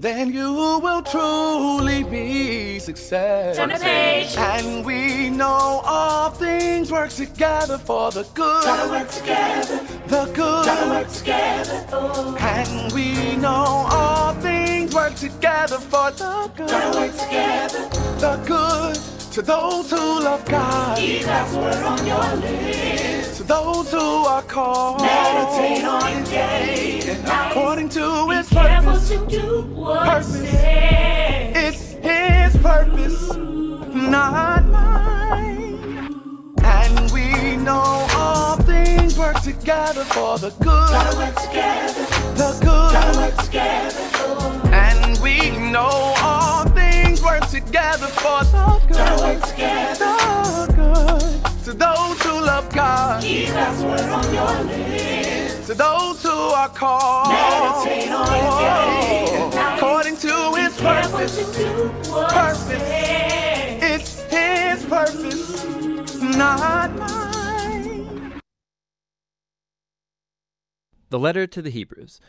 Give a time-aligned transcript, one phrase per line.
[0.00, 3.58] then you will truly be success.
[3.58, 4.34] Turn the page.
[4.38, 8.64] And we know all things work together for the good.
[8.64, 9.76] Gotta work together.
[10.06, 10.64] The good.
[10.64, 11.86] Gotta work together.
[11.92, 12.34] Oh.
[12.40, 16.70] And we know all things work together for the good.
[16.70, 17.88] Gotta work together.
[18.20, 18.96] The good
[19.34, 20.96] to those who love God.
[20.96, 23.09] Keep God's word on your lips.
[23.50, 25.00] Those who are called.
[25.02, 27.50] Meditate on day and night.
[27.50, 29.08] According to Be His purpose.
[29.08, 30.40] to do Purpose.
[30.44, 33.34] It's His purpose,
[33.92, 36.14] not mine.
[36.62, 40.64] And we know all things work together for the good.
[40.66, 41.18] Gotta good.
[41.18, 42.04] work together.
[42.36, 43.16] The Gotta good.
[43.34, 44.19] work together.
[53.20, 53.22] Love God.
[53.22, 55.66] Keep God's word on your lips.
[55.66, 57.28] To those who are called.
[57.28, 59.76] Meditate on it day and night.
[59.76, 61.36] According to His Careful purpose.
[61.36, 62.70] to do what Purpose.
[63.82, 65.64] It's his purpose,
[66.22, 68.40] not mine.
[71.10, 72.20] The letter to the Hebrews.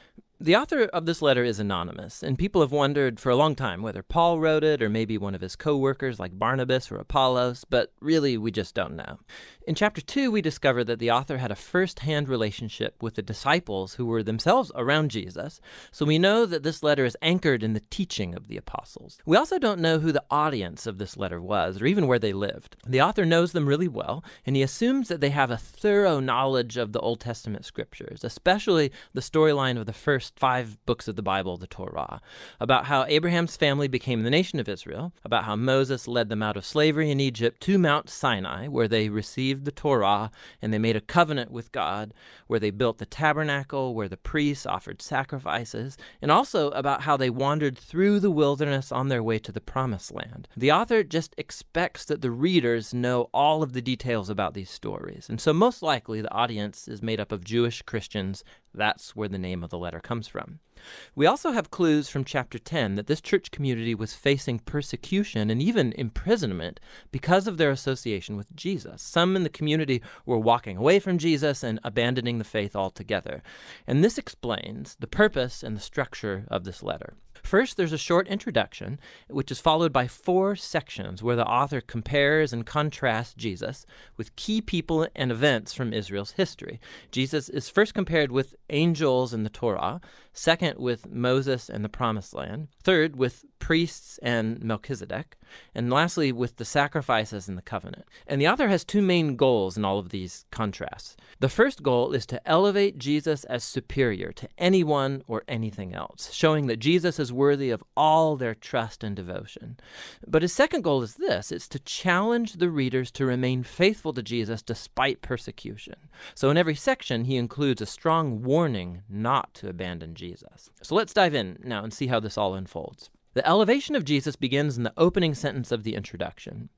[0.43, 3.83] The author of this letter is anonymous, and people have wondered for a long time
[3.83, 7.63] whether Paul wrote it or maybe one of his co workers like Barnabas or Apollos,
[7.63, 9.19] but really we just don't know.
[9.67, 13.21] In chapter 2, we discover that the author had a first hand relationship with the
[13.21, 17.73] disciples who were themselves around Jesus, so we know that this letter is anchored in
[17.73, 19.19] the teaching of the apostles.
[19.27, 22.33] We also don't know who the audience of this letter was or even where they
[22.33, 22.77] lived.
[22.87, 26.77] The author knows them really well, and he assumes that they have a thorough knowledge
[26.77, 31.21] of the Old Testament scriptures, especially the storyline of the first five books of the
[31.21, 32.21] Bible, the Torah,
[32.59, 36.57] about how Abraham's family became the nation of Israel, about how Moses led them out
[36.57, 40.95] of slavery in Egypt to Mount Sinai, where they received the Torah and they made
[40.95, 42.13] a covenant with God,
[42.47, 47.29] where they built the tabernacle, where the priests offered sacrifices, and also about how they
[47.29, 50.47] wandered through the wilderness on their way to the promised land.
[50.57, 55.27] The author just expects that the readers know all of the details about these stories,
[55.29, 58.43] and so most likely the audience is made up of Jewish Christians.
[58.73, 60.59] That's where the name of the letter comes from.
[61.15, 65.61] We also have clues from chapter 10 that this church community was facing persecution and
[65.61, 66.79] even imprisonment
[67.11, 69.01] because of their association with Jesus.
[69.01, 73.43] Some in the community were walking away from Jesus and abandoning the faith altogether.
[73.85, 77.13] And this explains the purpose and the structure of this letter.
[77.51, 78.97] First, there's a short introduction,
[79.27, 83.85] which is followed by four sections where the author compares and contrasts Jesus
[84.15, 86.79] with key people and events from Israel's history.
[87.11, 89.99] Jesus is first compared with angels in the Torah,
[90.33, 95.37] second, with Moses and the Promised Land, third, with priests and Melchizedek,
[95.75, 98.05] and lastly, with the sacrifices and the covenant.
[98.27, 101.15] And the author has two main goals in all of these contrasts.
[101.39, 106.67] The first goal is to elevate Jesus as superior to anyone or anything else, showing
[106.67, 109.77] that Jesus is worthy of all their trust and devotion.
[110.27, 114.23] But his second goal is this it's to challenge the readers to remain faithful to
[114.23, 115.95] Jesus despite persecution.
[116.35, 120.20] So in every section, he includes a strong warning not to abandon Jesus.
[120.81, 123.09] So let's dive in now and see how this all unfolds.
[123.33, 126.69] The elevation of Jesus begins in the opening sentence of the introduction.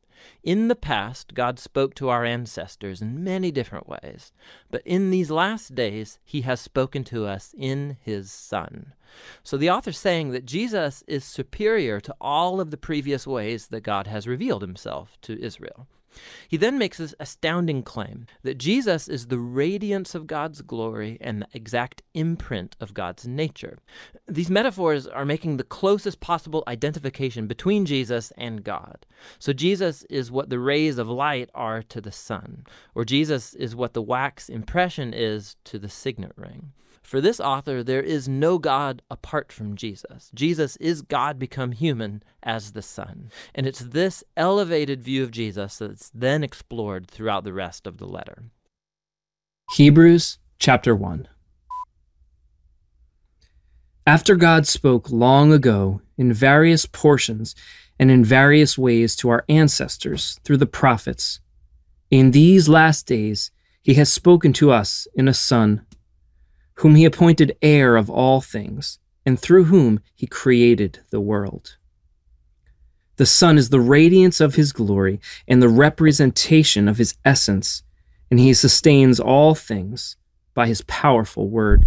[0.43, 4.31] In the past, God spoke to our ancestors in many different ways,
[4.71, 8.93] but in these last days, he has spoken to us in his Son.
[9.43, 13.81] So the author's saying that Jesus is superior to all of the previous ways that
[13.81, 15.87] God has revealed himself to Israel.
[16.47, 21.41] He then makes this astounding claim that Jesus is the radiance of God's glory and
[21.41, 23.79] the exact imprint of God's nature.
[24.27, 29.05] These metaphors are making the closest possible identification between Jesus and God.
[29.39, 33.75] So Jesus is what the rays of light are to the sun, or Jesus is
[33.75, 36.73] what the wax impression is to the signet ring.
[37.03, 40.31] For this author, there is no God apart from Jesus.
[40.33, 43.29] Jesus is God become human as the Son.
[43.53, 48.07] And it's this elevated view of Jesus that's then explored throughout the rest of the
[48.07, 48.45] letter.
[49.75, 51.27] Hebrews chapter 1.
[54.07, 57.53] After God spoke long ago in various portions
[57.99, 61.39] and in various ways to our ancestors through the prophets,
[62.09, 63.51] in these last days
[63.81, 65.85] he has spoken to us in a Son,
[66.75, 71.77] whom he appointed heir of all things, and through whom he created the world.
[73.17, 77.83] The Son is the radiance of his glory and the representation of his essence,
[78.31, 80.17] and he sustains all things
[80.53, 81.85] by his powerful word.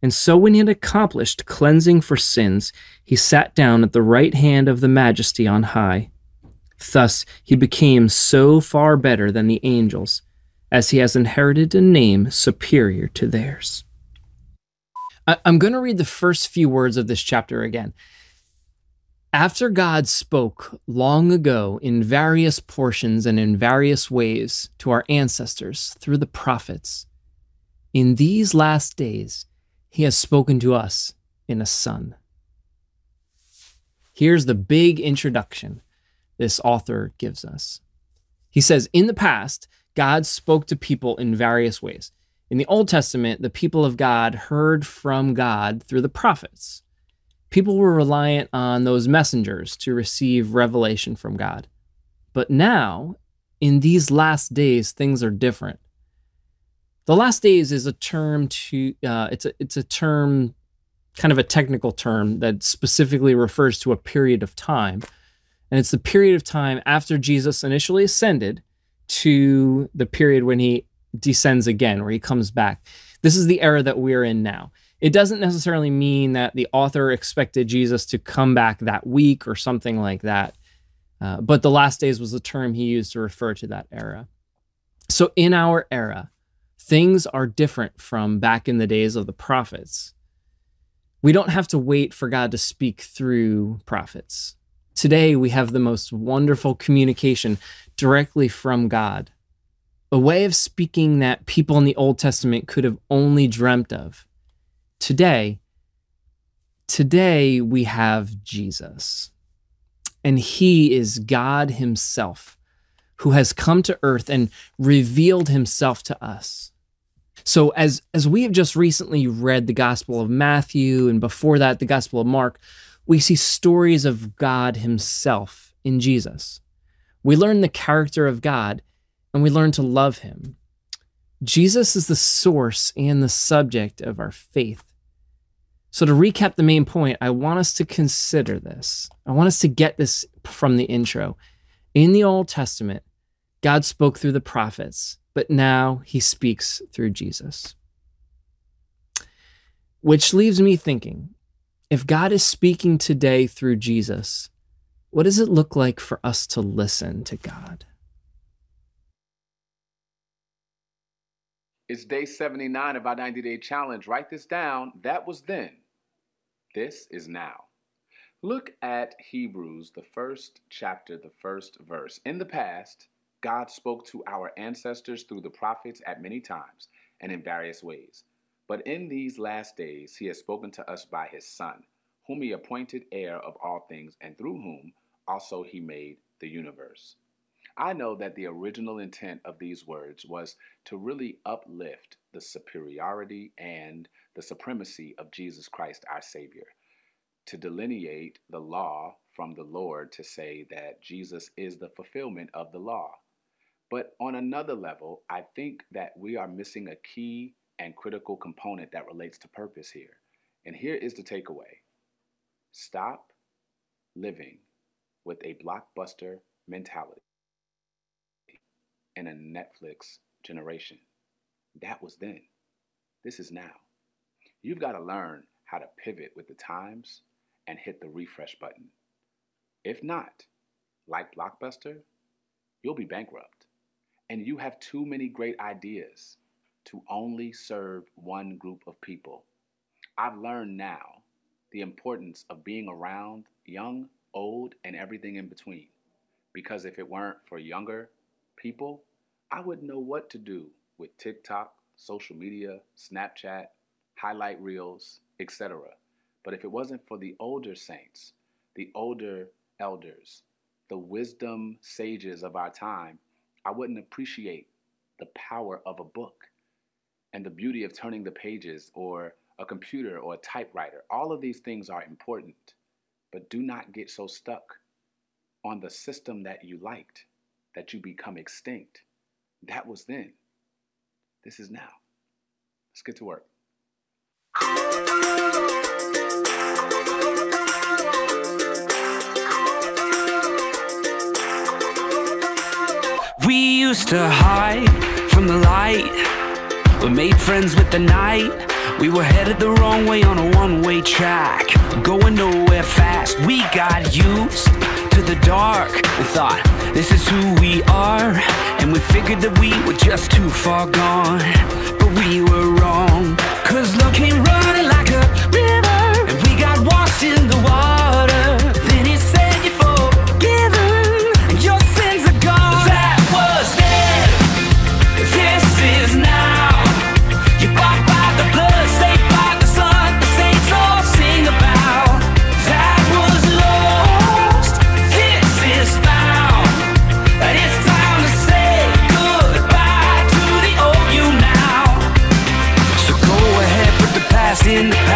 [0.00, 2.72] And so, when he had accomplished cleansing for sins,
[3.04, 6.10] he sat down at the right hand of the Majesty on high.
[6.92, 10.22] Thus, he became so far better than the angels,
[10.72, 13.84] as he has inherited a name superior to theirs.
[15.26, 17.92] I'm going to read the first few words of this chapter again.
[19.34, 25.94] After God spoke long ago in various portions and in various ways to our ancestors
[26.00, 27.06] through the prophets,
[27.92, 29.44] in these last days
[29.90, 31.12] he has spoken to us
[31.46, 32.14] in a son.
[34.14, 35.82] Here's the big introduction
[36.38, 37.80] this author gives us.
[38.50, 42.12] He says, In the past, God spoke to people in various ways.
[42.50, 46.82] In the Old Testament, the people of God heard from God through the prophets.
[47.50, 51.68] People were reliant on those messengers to receive revelation from God.
[52.32, 53.16] But now,
[53.60, 55.78] in these last days, things are different.
[57.04, 60.54] The last days is a term to uh, it's a it's a term,
[61.16, 65.02] kind of a technical term that specifically refers to a period of time,
[65.70, 68.62] and it's the period of time after Jesus initially ascended
[69.12, 70.86] to the period when he
[71.18, 72.86] descends again, where he comes back.
[73.20, 74.72] This is the era that we're in now.
[75.00, 79.54] It doesn't necessarily mean that the author expected Jesus to come back that week or
[79.54, 80.56] something like that.
[81.20, 84.28] Uh, but the last days was the term he used to refer to that era.
[85.10, 86.30] So in our era,
[86.80, 90.14] things are different from back in the days of the prophets.
[91.20, 94.56] We don't have to wait for God to speak through prophets.
[94.94, 97.58] Today, we have the most wonderful communication
[98.02, 99.30] directly from God
[100.12, 104.26] a way of speaking that people in the Old Testament could have only dreamt of.
[104.98, 105.58] Today,
[106.86, 109.30] today we have Jesus.
[110.22, 112.58] And he is God himself
[113.16, 116.72] who has come to earth and revealed himself to us.
[117.44, 121.78] So as as we have just recently read the Gospel of Matthew and before that
[121.78, 122.60] the Gospel of Mark,
[123.06, 126.60] we see stories of God himself in Jesus.
[127.22, 128.82] We learn the character of God
[129.32, 130.56] and we learn to love him.
[131.42, 134.84] Jesus is the source and the subject of our faith.
[135.90, 139.10] So, to recap the main point, I want us to consider this.
[139.26, 141.36] I want us to get this from the intro.
[141.94, 143.02] In the Old Testament,
[143.60, 147.74] God spoke through the prophets, but now he speaks through Jesus.
[150.00, 151.30] Which leaves me thinking
[151.90, 154.48] if God is speaking today through Jesus,
[155.12, 157.84] what does it look like for us to listen to God?
[161.86, 164.06] It's day 79 of our 90 day challenge.
[164.06, 164.92] Write this down.
[165.02, 165.72] That was then.
[166.74, 167.64] This is now.
[168.40, 172.18] Look at Hebrews, the first chapter, the first verse.
[172.24, 173.08] In the past,
[173.42, 176.88] God spoke to our ancestors through the prophets at many times
[177.20, 178.24] and in various ways.
[178.66, 181.84] But in these last days, he has spoken to us by his Son,
[182.26, 184.92] whom he appointed heir of all things, and through whom
[185.32, 187.16] also he made the universe.
[187.76, 193.52] I know that the original intent of these words was to really uplift the superiority
[193.56, 194.06] and
[194.36, 196.66] the supremacy of Jesus Christ, our Savior,
[197.46, 202.70] to delineate the law from the Lord, to say that Jesus is the fulfillment of
[202.72, 203.12] the law.
[203.90, 208.92] But on another level, I think that we are missing a key and critical component
[208.92, 210.18] that relates to purpose here.
[210.66, 211.80] And here is the takeaway
[212.74, 213.32] stop
[214.14, 214.58] living
[215.24, 216.38] with a blockbuster
[216.68, 217.22] mentality
[219.16, 220.98] and a Netflix generation.
[221.80, 222.40] That was then.
[223.24, 223.72] This is now.
[224.62, 227.22] You've got to learn how to pivot with the times
[227.66, 228.86] and hit the refresh button.
[229.84, 230.44] If not,
[231.08, 231.96] like Blockbuster,
[232.82, 233.66] you'll be bankrupt.
[234.30, 236.36] And you have too many great ideas
[236.86, 239.44] to only serve one group of people.
[240.18, 241.22] I've learned now
[241.70, 245.86] the importance of being around young, old, and everything in between.
[246.52, 248.10] Because if it weren't for younger
[248.56, 249.02] people,
[249.50, 250.66] I wouldn't know what to do
[250.98, 253.66] with TikTok, social media, Snapchat,
[254.16, 255.80] highlight reels, etc.
[256.44, 258.32] But if it wasn't for the older saints,
[258.74, 259.48] the older
[259.80, 260.42] elders,
[260.88, 263.18] the wisdom sages of our time,
[263.64, 264.68] I wouldn't appreciate
[265.18, 266.44] the power of a book
[267.32, 271.04] and the beauty of turning the pages or a computer or a typewriter.
[271.10, 272.74] All of these things are important,
[273.32, 274.76] but do not get so stuck
[275.64, 277.24] on the system that you liked
[277.74, 279.02] that you become extinct.
[279.66, 280.32] That was then.
[281.44, 281.88] This is now.
[282.92, 283.46] Let's get to work.
[293.46, 294.88] We used to hide
[295.30, 297.00] from the light.
[297.02, 298.71] We made friends with the night.
[299.00, 301.66] We were headed the wrong way on a one way track.
[302.02, 303.38] Going nowhere fast.
[303.40, 304.66] We got used
[305.12, 306.62] to the dark and thought,
[306.94, 308.32] this is who we are.
[308.80, 311.40] And we figured that we were just too far gone.
[311.98, 312.70] But we were
[344.72, 345.11] in